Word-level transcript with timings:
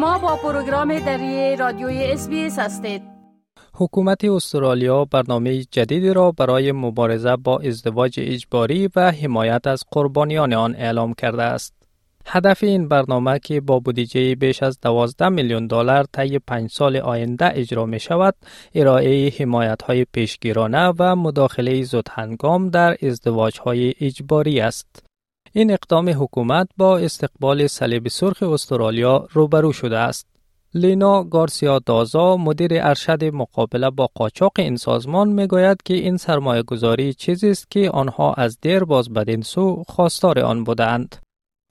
شما 0.00 0.18
با 0.18 0.36
پروگرام 0.36 0.98
دری 0.98 1.56
رادیوی 1.56 2.04
اس 2.04 2.28
هستید 2.58 3.02
حکومت 3.74 4.24
استرالیا 4.24 5.04
برنامه 5.04 5.62
جدیدی 5.62 6.12
را 6.12 6.32
برای 6.32 6.72
مبارزه 6.72 7.36
با 7.36 7.58
ازدواج 7.58 8.20
اجباری 8.22 8.88
و 8.96 9.10
حمایت 9.10 9.66
از 9.66 9.84
قربانیان 9.90 10.52
آن 10.52 10.74
اعلام 10.74 11.14
کرده 11.14 11.42
است. 11.42 11.74
هدف 12.26 12.62
این 12.62 12.88
برنامه 12.88 13.38
که 13.38 13.60
با 13.60 13.78
بودجه 13.78 14.34
بیش 14.34 14.62
از 14.62 14.80
12 14.80 15.28
میلیون 15.28 15.66
دلار 15.66 16.04
طی 16.12 16.38
پنج 16.38 16.70
سال 16.70 16.96
آینده 16.96 17.50
اجرا 17.54 17.86
می 17.86 18.00
شود، 18.00 18.34
ارائه 18.74 19.32
حمایت 19.38 19.82
های 19.82 20.06
پیشگیرانه 20.12 20.92
و 20.98 21.16
مداخله 21.16 21.82
زودهنگام 21.82 22.68
در 22.68 22.96
ازدواج 23.02 23.58
های 23.58 23.94
اجباری 24.00 24.60
است. 24.60 25.09
این 25.52 25.70
اقدام 25.70 26.08
حکومت 26.08 26.68
با 26.76 26.98
استقبال 26.98 27.66
صلیب 27.66 28.08
سرخ 28.08 28.42
استرالیا 28.42 29.26
روبرو 29.32 29.72
شده 29.72 29.98
است. 29.98 30.26
لینا 30.74 31.24
گارسیا 31.24 31.78
دازا 31.78 32.36
مدیر 32.36 32.70
ارشد 32.74 33.24
مقابله 33.24 33.90
با 33.90 34.08
قاچاق 34.14 34.52
این 34.58 34.76
سازمان 34.76 35.28
می 35.28 35.46
گوید 35.46 35.82
که 35.84 35.94
این 35.94 36.16
سرمایه 36.16 36.62
گذاری 36.62 37.14
چیزی 37.14 37.50
است 37.50 37.70
که 37.70 37.90
آنها 37.90 38.32
از 38.32 38.58
دیر 38.60 38.84
باز 38.84 39.12
بدین 39.12 39.42
سو 39.42 39.84
خواستار 39.88 40.38
آن 40.38 40.64
بودند. 40.64 41.16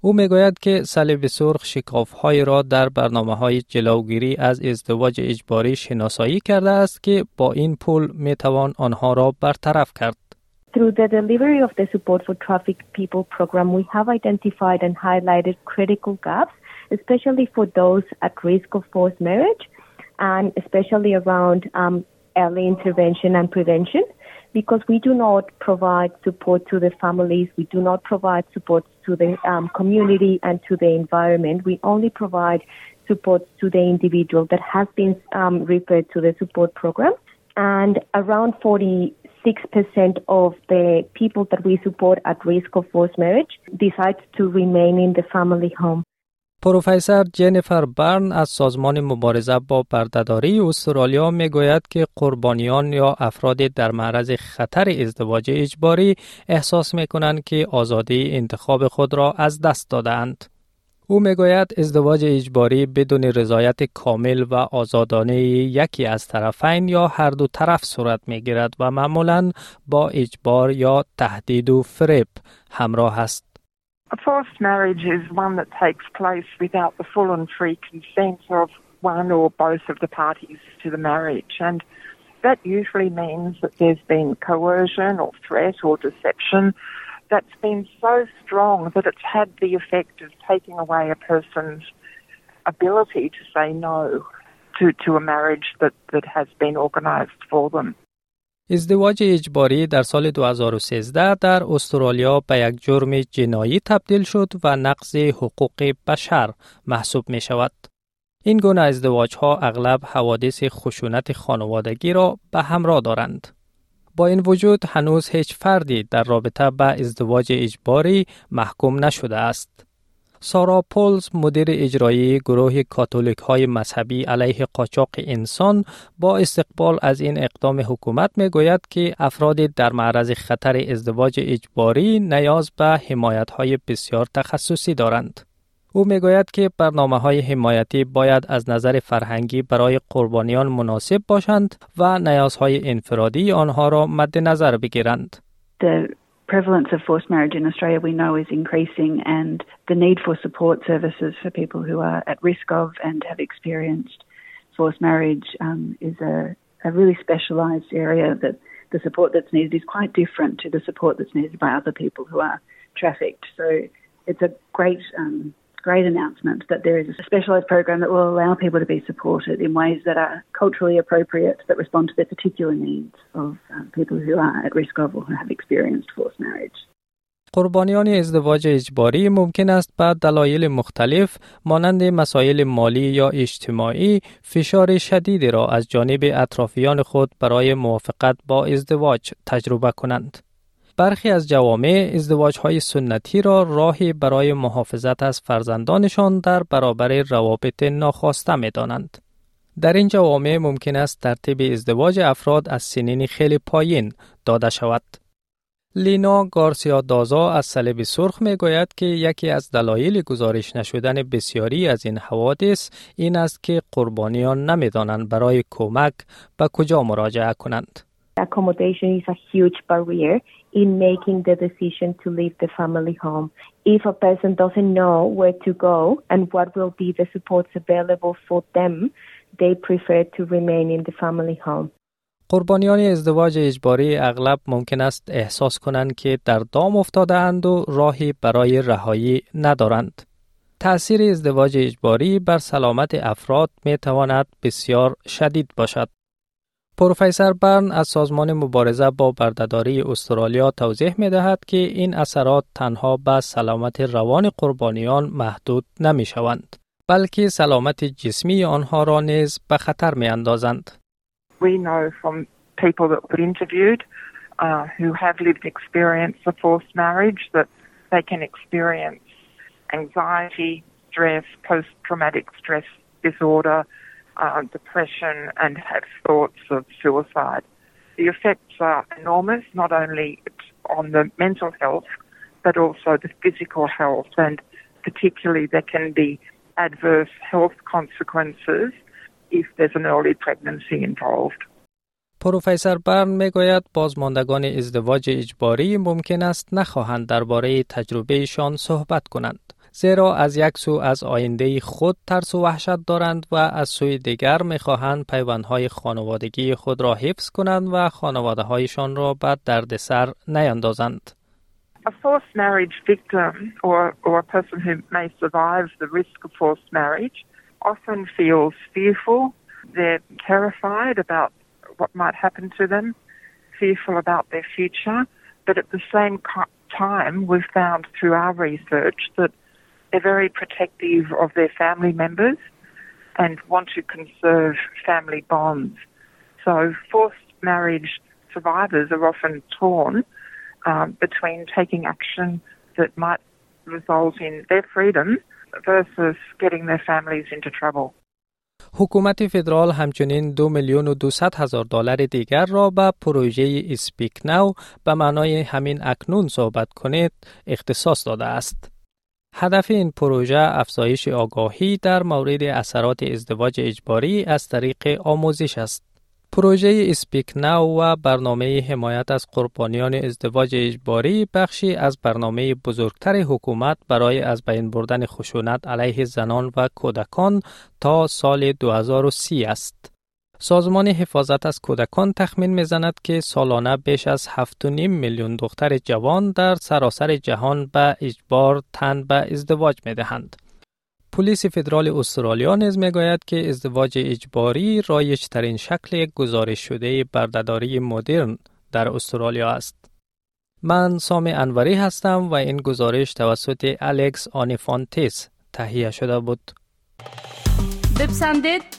او 0.02 0.14
می 0.14 0.28
گوید 0.28 0.60
که 0.60 0.84
صلیب 0.84 1.28
سرخ 1.28 1.66
شکاف 1.66 2.12
های 2.12 2.46
را 2.46 2.62
در 2.62 2.90
برنامه 2.90 3.36
های 3.36 3.62
جلوگیری 3.62 4.36
از 4.36 4.62
ازدواج 4.62 5.22
اجباری 5.24 5.76
شناسایی 5.76 6.40
کرده 6.40 6.70
است 6.70 7.04
که 7.04 7.26
با 7.38 7.52
این 7.52 7.76
پول 7.76 8.12
می 8.14 8.36
توان 8.36 8.74
آنها 8.78 9.14
را 9.14 9.36
برطرف 9.42 9.92
کرد. 10.00 10.29
Through 10.74 10.92
the 10.92 11.08
delivery 11.08 11.62
of 11.62 11.72
the 11.78 11.88
Support 11.92 12.26
for 12.26 12.36
Trafficked 12.36 12.94
People 12.94 13.24
program, 13.24 13.74
we 13.74 13.88
have 13.92 14.08
identified 14.08 14.84
and 14.84 14.96
highlighted 14.98 15.58
critical 15.66 16.20
gaps 16.24 16.54
especially 16.92 17.50
for 17.54 17.66
those 17.68 18.04
at 18.22 18.44
risk 18.44 18.74
of 18.74 18.84
forced 18.92 19.20
marriage 19.22 19.70
and 20.20 20.52
especially 20.58 21.14
around 21.14 21.70
um, 21.74 22.06
early 22.38 22.68
intervention 22.68 23.36
and 23.36 23.52
prevention 23.52 24.04
because 24.54 24.82
we 24.88 25.00
do 25.00 25.14
not 25.14 25.48
provide 25.60 26.12
support 26.24 26.68
to 26.70 26.80
the 26.80 26.92
families, 27.00 27.48
we 27.56 27.66
do 27.66 27.82
not 27.82 28.04
provide 28.04 28.44
support 28.52 28.84
to 29.06 29.16
the 29.16 29.38
um, 29.48 29.70
community 29.76 30.40
and 30.42 30.60
to 30.68 30.76
the 30.76 30.88
environment. 30.88 31.66
We 31.66 31.80
only 31.84 32.10
provide 32.10 32.64
support 33.08 33.48
to 33.60 33.70
the 33.70 33.80
individual 33.80 34.46
that 34.50 34.60
has 34.60 34.88
been 34.96 35.22
um, 35.34 35.66
referred 35.66 36.10
to 36.12 36.22
the 36.22 36.36
support 36.40 36.74
program. 36.74 37.14
And 37.58 38.00
around 38.16 38.56
46% 39.46 40.18
of 40.28 40.54
the 40.68 41.04
people 41.14 41.46
that 41.52 41.66
we 41.66 41.80
support 41.84 42.20
at 42.26 42.38
risk 42.46 42.76
of 42.76 42.86
forced 42.92 43.18
marriage 43.18 43.54
decide 43.86 44.18
to 44.38 44.44
remain 44.48 45.00
in 45.00 45.14
the 45.14 45.24
family 45.34 45.74
home. 45.80 46.04
پروفسور 46.62 47.24
جنیفر 47.34 47.86
برن 47.86 48.32
از 48.32 48.50
سازمان 48.50 49.00
مبارزه 49.00 49.60
با 49.60 49.84
بردهداری 49.90 50.60
استرالیا 50.60 51.32
می 51.32 51.50
گوید 51.50 51.82
که 51.90 52.06
قربانیان 52.16 52.94
یا 52.94 53.16
افراد 53.20 53.58
در 53.58 53.92
معرض 53.92 54.32
خطر 54.32 54.90
ازدواج 54.90 55.52
اجباری 55.54 56.16
احساس 56.48 56.94
می 56.94 57.08
کنند 57.08 57.44
که 57.44 57.68
آزادی 57.72 58.32
انتخاب 58.32 58.88
خود 58.88 59.14
را 59.14 59.32
از 59.32 59.62
دست 59.62 59.90
دادند. 59.90 60.46
او 61.12 61.20
می‌گوید 61.20 61.74
ازدواج 61.78 62.26
اجباری 62.26 62.86
بدون 62.86 63.24
رضایت 63.24 63.84
کامل 63.94 64.44
و 64.44 64.56
آزادانه 64.56 65.36
یکی 65.36 66.06
از 66.06 66.28
طرفین 66.28 66.88
یا 66.88 67.08
هر 67.08 67.30
دو 67.30 67.48
طرف 67.48 67.84
صورت 67.84 68.20
می 68.28 68.42
گیرد 68.42 68.74
و 68.80 68.92
معمولا 68.92 69.52
با 69.88 70.10
اجبار 70.10 70.72
یا 70.72 71.06
تهدید 71.18 71.70
و 71.70 71.84
فریب 71.84 72.28
همراه 72.72 73.20
است. 73.20 73.46
A 74.14 74.18
forced 74.18 74.60
marriage 74.62 75.04
is 75.16 75.24
one 75.46 75.56
that 75.56 75.70
takes 75.86 76.06
place 76.22 76.50
without 76.66 76.94
the 77.00 77.08
full 77.14 77.30
and 77.38 77.48
free 77.58 77.78
consent 77.92 78.40
of 78.62 78.70
one 79.02 79.32
or 79.32 79.50
both 79.66 79.86
of 79.94 79.98
the 80.04 80.12
parties 80.24 80.62
to 80.84 80.88
the 80.96 81.02
marriage. 81.12 81.56
And 81.70 81.80
that 82.46 82.60
usually 82.80 83.12
means 83.24 83.52
that 83.64 83.74
there's 83.80 84.04
been 84.16 84.30
coercion 84.50 85.14
or 85.24 85.32
threat 85.48 85.78
or 85.88 85.94
deception 86.08 86.64
that's 87.32 87.56
been 87.62 87.88
so 88.02 88.26
strong 88.44 88.92
that 88.96 89.06
it's 89.06 89.26
had 89.38 89.50
the 89.62 89.72
effect 89.82 90.22
of 90.26 90.30
taking 90.52 90.78
away 90.80 91.04
a 91.12 91.16
person's 91.16 91.84
ability 92.66 93.26
to 93.38 93.42
say 93.54 93.68
no 93.74 94.26
to, 94.78 94.86
to 95.06 95.16
a 95.16 95.20
marriage 95.20 95.68
that, 95.82 95.94
that 96.14 96.26
has 96.26 96.48
been 96.60 96.76
organised 96.78 97.42
for 97.50 97.70
them. 97.70 97.96
ازدواج 98.72 99.24
اجباری 99.24 99.88
در 99.88 100.04
سال 100.04 100.32
2013 100.32 101.36
در 101.36 101.64
استرالیا 101.64 102.40
به 102.48 102.58
یک 102.58 102.82
جرم 102.82 103.22
جنایی 103.22 103.80
تبدیل 103.80 104.24
شد 104.24 104.48
و 104.64 104.76
نقض 104.76 105.16
حقوق 105.16 105.94
بشر 106.08 106.54
محسوب 106.88 107.30
می 107.30 107.42
شود. 107.42 107.72
این 108.44 108.58
گونه 108.58 108.82
ازدواج 108.82 109.36
ها 109.36 109.58
اغلب 109.58 110.00
حوادث 110.06 110.64
خشونت 110.64 111.34
خانوادگی 111.34 112.14
را 112.14 112.38
به 112.52 112.62
همراه 112.62 113.02
دارند. 113.02 113.48
با 114.16 114.28
این 114.28 114.40
وجود 114.40 114.86
هنوز 114.88 115.30
هیچ 115.30 115.56
فردی 115.56 116.04
در 116.04 116.24
رابطه 116.24 116.72
به 116.72 116.84
ازدواج 116.84 117.48
اجباری 117.52 118.26
محکوم 118.52 119.06
نشده 119.06 119.38
است. 119.38 119.70
سارا 120.42 120.84
پولز 120.90 121.30
مدیر 121.34 121.68
اجرایی 121.70 122.40
گروه 122.40 122.84
کاتولیک 122.84 123.38
های 123.38 123.66
مذهبی 123.66 124.24
علیه 124.24 124.68
قاچاق 124.74 125.10
انسان 125.18 125.86
با 126.20 126.38
استقبال 126.38 127.00
از 127.02 127.22
این 127.22 127.44
اقدام 127.44 127.80
حکومت 127.80 128.32
می 128.36 128.50
گوید 128.50 128.82
که 128.90 129.16
افراد 129.20 129.56
در 129.56 129.94
معرض 129.94 130.32
خطر 130.32 130.92
ازدواج 130.92 131.40
اجباری 131.44 132.20
نیاز 132.20 132.72
به 132.78 133.02
حمایت 133.10 133.52
های 133.52 133.78
بسیار 133.88 134.28
تخصصی 134.34 134.94
دارند. 134.94 135.49
او 135.93 136.05
می 136.05 136.21
گوید 136.21 136.51
که 136.51 136.71
برنامه 136.79 137.19
های 137.19 137.41
حمایتی 137.41 138.05
باید 138.05 138.47
از 138.49 138.71
نظر 138.71 138.99
فرهنگی 138.99 139.63
برای 139.63 140.01
قربانیان 140.11 140.69
مناسب 140.69 141.21
باشند 141.29 141.75
و 141.99 142.19
نیازهای 142.19 142.91
انفرادی 142.91 143.53
آنها 143.53 143.89
را 143.89 144.07
مد 144.07 144.39
نظر 144.39 144.77
بگیرند. 144.77 145.37
prevalence 146.47 146.91
of 146.93 147.01
forced 147.11 147.31
marriage 147.31 147.57
in 147.61 147.65
Australia 147.71 148.01
we 148.09 148.13
know 148.21 148.33
is 148.43 148.51
increasing 148.61 149.15
and 149.39 149.57
the 149.91 149.99
need 150.05 150.19
for 150.25 150.35
support 150.45 150.77
services 150.87 151.33
for 151.43 151.51
people 151.51 151.83
who 151.89 151.99
are 152.11 152.23
at 152.33 152.39
risk 152.51 152.67
of 152.71 152.89
and 153.09 153.19
have 153.31 153.41
experienced 153.49 154.21
forced 154.77 155.01
marriage 155.01 155.49
um, 155.61 155.97
is 156.01 156.17
a, 156.21 156.55
a 156.85 156.91
really 156.93 157.17
specialised 157.21 157.93
area 157.93 158.35
that 158.43 158.59
the 158.93 159.01
support 159.03 159.33
that's 159.33 159.53
needed 159.53 159.75
is 159.75 159.83
quite 159.87 160.13
different 160.13 160.61
to 160.61 160.71
the 160.71 160.81
support 160.85 161.19
that's 161.19 161.35
needed 161.35 161.59
by 161.59 161.73
other 161.73 161.93
people 161.93 162.25
who 162.25 162.41
are 162.41 162.61
trafficked. 162.97 163.45
So 163.57 163.83
it's 164.27 164.43
a 164.43 164.51
great 164.73 165.01
um, 165.19 165.55
great 165.80 166.06
announcement 166.06 166.64
that 166.70 166.84
there 166.84 166.98
is 166.98 167.08
a 167.10 167.24
specialised 167.24 167.68
program 167.68 168.00
that 168.02 168.12
will 168.12 168.30
allow 168.30 168.56
people 168.56 168.80
to 168.80 168.86
be 168.86 169.04
supported 169.06 169.62
in 169.62 169.74
ways 169.74 170.02
that 170.06 170.18
are 170.18 170.44
culturally 170.58 170.98
appropriate 170.98 171.60
that 171.68 171.78
respond 171.78 172.10
to 172.10 172.14
the 172.18 172.26
particular 172.26 172.74
needs 172.74 173.16
of 173.34 173.58
um, 173.74 173.92
people 173.94 174.20
who 174.20 174.38
are 174.38 174.66
at 174.66 174.76
risk 174.76 174.98
of 175.00 175.16
or 175.16 175.24
who 175.24 175.36
have 175.36 175.52
experienced 175.52 176.10
forced 176.16 176.40
marriage. 176.40 176.80
قربانیان 177.54 178.08
ازدواج 178.08 178.68
اجباری 178.68 179.30
ممکن 179.30 179.70
است 179.70 179.94
به 179.98 180.16
دلایل 180.22 180.68
مختلف 180.68 181.38
مانند 181.66 182.04
مسائل 182.04 182.64
مالی 182.64 183.02
یا 183.02 183.30
اجتماعی 183.30 184.20
فشار 184.42 184.98
شدیدی 184.98 185.52
را 185.52 185.68
از 185.68 185.88
جانب 185.90 186.20
اطرافیان 186.24 187.04
خود 187.04 187.32
برای 187.40 187.74
موافقت 187.74 188.38
با 188.48 188.66
ازدواج 188.66 189.32
تجربه 189.46 189.92
کنند. 189.92 190.38
برخی 191.00 191.30
از 191.30 191.48
جوامع 191.48 192.12
ازدواج 192.16 192.58
های 192.58 192.80
سنتی 192.80 193.42
را 193.42 193.64
راهی 193.64 194.14
برای 194.14 194.54
محافظت 194.54 195.24
از 195.24 195.40
فرزندانشان 195.40 196.40
در 196.40 196.64
برابر 196.64 197.22
روابط 197.22 197.84
ناخواسته 197.84 198.56
می 198.56 198.70
دانند. 198.70 199.18
در 199.82 199.94
این 199.94 200.08
جوامع 200.08 200.58
ممکن 200.58 200.96
است 200.96 201.20
ترتیب 201.22 201.72
ازدواج 201.72 202.20
افراد 202.20 202.70
از 202.70 202.84
سنین 202.84 203.28
خیلی 203.28 203.58
پایین 203.58 204.12
داده 204.46 204.70
شود. 204.70 205.02
لینا 205.96 206.46
گارسیا 206.46 207.02
دازا 207.02 207.52
از 207.52 207.66
صلیب 207.66 208.04
سرخ 208.04 208.42
می 208.42 208.56
گوید 208.56 208.88
که 208.98 209.06
یکی 209.06 209.50
از 209.50 209.72
دلایل 209.72 210.22
گزارش 210.22 210.76
نشدن 210.76 211.14
بسیاری 211.14 211.88
از 211.88 212.06
این 212.06 212.18
حوادث 212.18 212.90
این 213.16 213.38
است 213.38 213.64
که 213.64 213.82
قربانیان 213.92 214.70
نمی‌دانند 214.70 215.30
برای 215.30 215.64
کمک 215.70 216.14
به 216.58 216.68
کجا 216.74 217.04
مراجعه 217.04 217.54
کنند. 217.54 218.09
Accommodation 218.46 219.10
is 219.20 219.28
a 219.28 219.38
huge 219.52 219.80
barrier 219.90 220.36
in 220.82 220.90
making 221.08 221.38
the 221.48 221.56
decision 221.66 222.10
to 222.24 222.28
leave 222.40 222.56
the 222.64 222.70
family 222.78 223.16
home. 223.26 223.48
If 223.96 224.02
a 224.06 224.16
person 224.26 224.52
doesn't 224.64 224.92
know 225.00 225.18
where 225.40 225.58
to 225.66 225.72
go 225.90 225.96
and 226.30 226.42
what 226.54 226.68
will 226.76 226.94
be 227.04 227.10
the 227.20 227.28
supports 227.34 227.72
available 227.82 228.34
for 228.48 228.60
them, 228.78 228.94
they 229.62 229.74
prefer 229.88 230.22
to 230.36 230.42
remain 230.46 230.86
in 230.96 231.02
the 231.08 231.16
family 231.24 231.60
home. 231.68 231.90
قربانیان 232.52 233.00
ازدواج 233.00 233.58
اجباری 233.58 234.18
اغلب 234.18 234.60
ممکن 234.68 235.02
است 235.02 235.24
احساس 235.32 235.80
کنند 235.80 236.16
که 236.16 236.40
در 236.46 236.60
دام 236.60 236.98
افتاده 236.98 237.36
اند 237.36 237.66
و 237.66 237.86
راهی 237.88 238.34
برای 238.42 238.82
رهایی 238.82 239.42
ندارند. 239.54 240.22
تأثیر 240.80 241.22
ازدواج 241.22 241.78
اجباری 241.78 242.40
بر 242.40 242.58
سلامت 242.58 243.16
افراد 243.16 243.70
می 243.86 243.98
تواند 243.98 244.46
بسیار 244.64 245.16
شدید 245.28 245.70
باشد. 245.78 246.10
پروفسور 247.00 247.54
برن 247.54 247.92
از 247.92 248.08
سازمان 248.08 248.54
مبارزه 248.54 249.10
با 249.10 249.32
بردهداری 249.32 250.02
استرالیا 250.02 250.72
توضیح 250.72 251.16
می 251.18 251.30
دهد 251.30 251.60
که 251.68 251.78
این 251.78 252.14
اثرات 252.14 252.66
تنها 252.76 253.18
به 253.18 253.40
سلامت 253.42 254.02
روان 254.02 254.50
قربانیان 254.58 255.30
محدود 255.34 255.86
نمی 256.00 256.26
شوند. 256.26 256.76
بلکه 257.08 257.50
سلامت 257.50 258.04
جسمی 258.04 258.64
آنها 258.64 259.04
را 259.04 259.22
نیز 259.22 259.60
به 259.70 259.78
خطر 259.78 260.14
می 260.14 260.28
اندازند. 260.28 260.92
We 261.62 261.78
know 261.88 262.12
from 262.22 262.36
people 262.86 263.08
that 263.14 263.22
were 263.30 263.42
interviewed 263.50 264.02
uh, 264.66 264.84
who 264.98 265.14
have 265.14 265.36
lived 265.48 265.66
experience 265.74 266.38
of 266.46 266.54
forced 266.66 266.94
marriage 266.96 267.44
that 267.54 267.68
they 268.12 268.24
can 268.32 268.42
experience 268.50 269.26
anxiety, 269.94 270.84
stress, 271.10 271.46
post-traumatic 271.70 272.46
stress 272.62 272.88
disorder, 273.24 273.80
uh, 274.39 274.63
depression 274.73 275.51
and 275.57 275.79
have 275.79 276.05
thoughts 276.27 276.63
of 276.71 276.85
suicide. 277.03 277.63
The 278.17 278.25
effects 278.25 278.77
are 278.81 279.07
enormous, 279.19 279.65
not 279.75 279.93
only 279.93 280.41
on 280.89 281.13
the 281.13 281.31
mental 281.39 281.71
health, 281.81 282.05
but 282.63 282.77
also 282.77 283.11
the 283.25 283.31
physical 283.43 283.87
health, 283.87 284.31
and 284.37 284.61
particularly 285.03 285.67
there 285.67 285.83
can 285.83 286.13
be 286.13 286.39
adverse 286.77 287.35
health 287.51 287.77
consequences 287.85 288.93
if 289.51 289.67
there's 289.77 289.95
an 289.95 290.07
early 290.07 290.35
pregnancy 290.35 291.03
involved. 291.03 291.63
پروفسور 292.41 292.99
برن 292.99 293.29
میگوید 293.29 293.83
بازماندگان 293.95 294.65
ازدواج 294.65 295.31
اجباری 295.31 295.97
ممکن 295.97 296.43
است 296.43 296.69
نخواهند 296.73 297.29
درباره 297.29 297.83
تجربهشان 297.83 298.77
صحبت 298.77 299.29
کنند. 299.29 299.73
زیرا 299.92 300.36
از 300.36 300.58
یک 300.58 300.78
سو 300.78 300.92
از 300.92 301.24
آینده 301.24 301.80
خود 301.80 302.18
ترس 302.28 302.56
و 302.56 302.62
وحشت 302.62 303.06
دارند 303.08 303.46
و 303.52 303.56
از 303.56 303.90
سوی 303.90 304.18
دیگر 304.18 304.62
می‌خواهند 304.62 305.26
پیوندهای 305.30 305.90
خانوادگی 305.90 306.76
خود 306.76 307.02
را 307.02 307.16
حفظ 307.16 307.50
کنند 307.50 307.88
و 307.94 308.10
خانواده 308.10 308.62
هایشان 308.62 309.16
را 309.16 309.34
به 309.34 309.58
دردسر 309.66 310.34
نیندازند. 310.48 311.32
A 312.08 312.12
forced 312.12 312.56
marriage 312.56 312.98
victim 313.06 313.74
or, 313.84 314.16
or 314.24 314.40
a 314.40 314.44
person 314.44 314.80
who 314.80 314.94
may 315.12 315.28
survive 315.40 315.88
the 316.00 316.08
risk 316.20 316.38
of 316.46 316.52
forced 316.58 316.90
marriage 316.92 317.46
often 317.82 318.26
feels 318.38 318.74
fearful. 318.94 319.54
They're 319.96 320.24
terrified 320.48 321.18
about 321.26 321.52
what 321.98 322.12
might 322.14 322.36
happen 322.36 322.72
to 322.80 322.88
them, 322.88 323.16
fearful 323.80 324.18
about 324.18 324.50
their 324.50 324.66
future. 324.76 325.22
But 325.68 325.78
at 325.78 325.92
the 325.92 326.02
same 326.12 326.42
time, 327.06 327.36
we've 327.48 327.72
found 327.74 328.08
through 328.16 328.34
our 328.34 328.54
research 328.54 329.22
that 329.38 329.52
they're 330.11 330.21
very 330.21 330.49
protective 330.49 331.27
of 331.41 331.51
their 331.55 331.73
family 331.77 332.13
members 332.13 332.59
and 333.37 333.59
want 333.69 333.89
to 333.97 334.03
conserve 334.03 334.77
family 335.05 335.43
bonds. 335.49 335.97
So 336.65 336.95
forced 337.11 337.49
marriage 337.63 338.21
survivors 338.53 339.09
are 339.11 339.27
often 339.27 339.63
torn 339.79 340.25
um, 340.87 341.17
between 341.21 341.67
taking 341.79 342.07
action 342.07 342.61
that 342.97 343.11
might 343.17 343.41
result 343.87 344.41
in 344.41 344.65
their 344.69 344.85
freedom 344.95 345.39
versus 345.85 346.37
getting 346.61 346.87
their 346.87 347.03
families 347.07 347.47
into 347.51 347.71
trouble. 347.71 348.15
حکومت 348.99 349.47
فدرال 349.47 349.91
همچنین 349.93 350.55
دو 350.55 350.69
میلیون 350.69 351.09
و 351.09 351.15
دوصد 351.15 351.55
هزار 351.55 351.85
دلار 351.85 352.17
دیگر 352.17 352.67
را 352.67 352.91
به 352.91 353.13
پروژه 353.21 353.83
اسپیک 353.91 354.33
نو 354.45 354.73
به 355.05 355.15
معنای 355.15 355.61
همین 355.63 355.99
اکنون 356.03 356.49
صحبت 356.49 356.89
کنید 356.97 357.33
اختصاص 357.67 358.27
داده 358.27 358.45
است. 358.45 358.91
هدف 359.54 359.92
این 359.92 360.12
پروژه 360.12 360.58
افزایش 360.58 361.28
آگاهی 361.28 361.98
در 361.98 362.24
مورد 362.24 362.64
اثرات 362.64 363.24
ازدواج 363.24 363.76
اجباری 363.78 364.44
از 364.44 364.68
طریق 364.68 365.22
آموزش 365.28 365.78
است. 365.78 366.04
پروژه 366.52 367.06
اسپیک 367.10 367.54
ناو 367.56 368.02
و 368.02 368.16
برنامه 368.16 368.82
حمایت 368.82 369.32
از 369.32 369.46
قربانیان 369.52 370.16
ازدواج 370.16 370.70
اجباری 370.74 371.48
بخشی 371.54 371.96
از 371.96 372.18
برنامه 372.22 372.76
بزرگتر 372.76 373.36
حکومت 373.36 373.98
برای 374.08 374.42
از 374.42 374.64
بین 374.64 374.90
بردن 374.90 375.26
خشونت 375.26 375.88
علیه 375.88 376.26
زنان 376.26 376.72
و 376.78 376.88
کودکان 376.96 377.62
تا 378.02 378.28
سال 378.28 378.72
2030 378.72 379.66
است. 379.66 380.19
سازمان 380.62 381.08
حفاظت 381.08 381.66
از 381.66 381.80
کودکان 381.80 382.34
تخمین 382.34 382.74
می‌زند 382.74 383.14
که 383.24 383.42
سالانه 383.42 383.98
بیش 383.98 384.28
از 384.28 384.48
7.5 384.48 385.08
میلیون 385.08 385.56
دختر 385.56 385.98
جوان 385.98 386.52
در 386.52 386.76
سراسر 386.76 387.36
جهان 387.36 387.86
به 387.86 388.18
اجبار 388.22 388.84
تن 388.94 389.24
به 389.24 389.36
ازدواج 389.36 389.98
می 390.06 390.14
دهند. 390.14 390.56
پلیس 391.32 391.66
فدرال 391.66 392.08
استرالیا 392.08 392.76
نیز 392.76 392.98
می‌گوید 392.98 393.40
که 393.48 393.70
ازدواج 393.70 394.14
اجباری 394.18 395.02
رایج 395.02 395.46
ترین 395.46 395.78
شکل 395.78 396.26
گزارش 396.36 396.80
شده 396.80 397.24
بردهداری 397.24 398.00
مدرن 398.00 398.58
در 398.92 399.10
استرالیا 399.10 399.70
است. 399.70 399.96
من 400.84 401.18
سامی 401.18 401.52
انوری 401.52 401.94
هستم 401.94 402.50
و 402.50 402.54
این 402.54 402.78
گزارش 402.78 403.34
توسط 403.34 403.96
الکس 404.00 404.48
آنیفانتیس 404.48 405.50
تهیه 405.74 406.12
شده 406.12 406.40
بود. 406.40 406.72
بپسندید، 408.20 408.99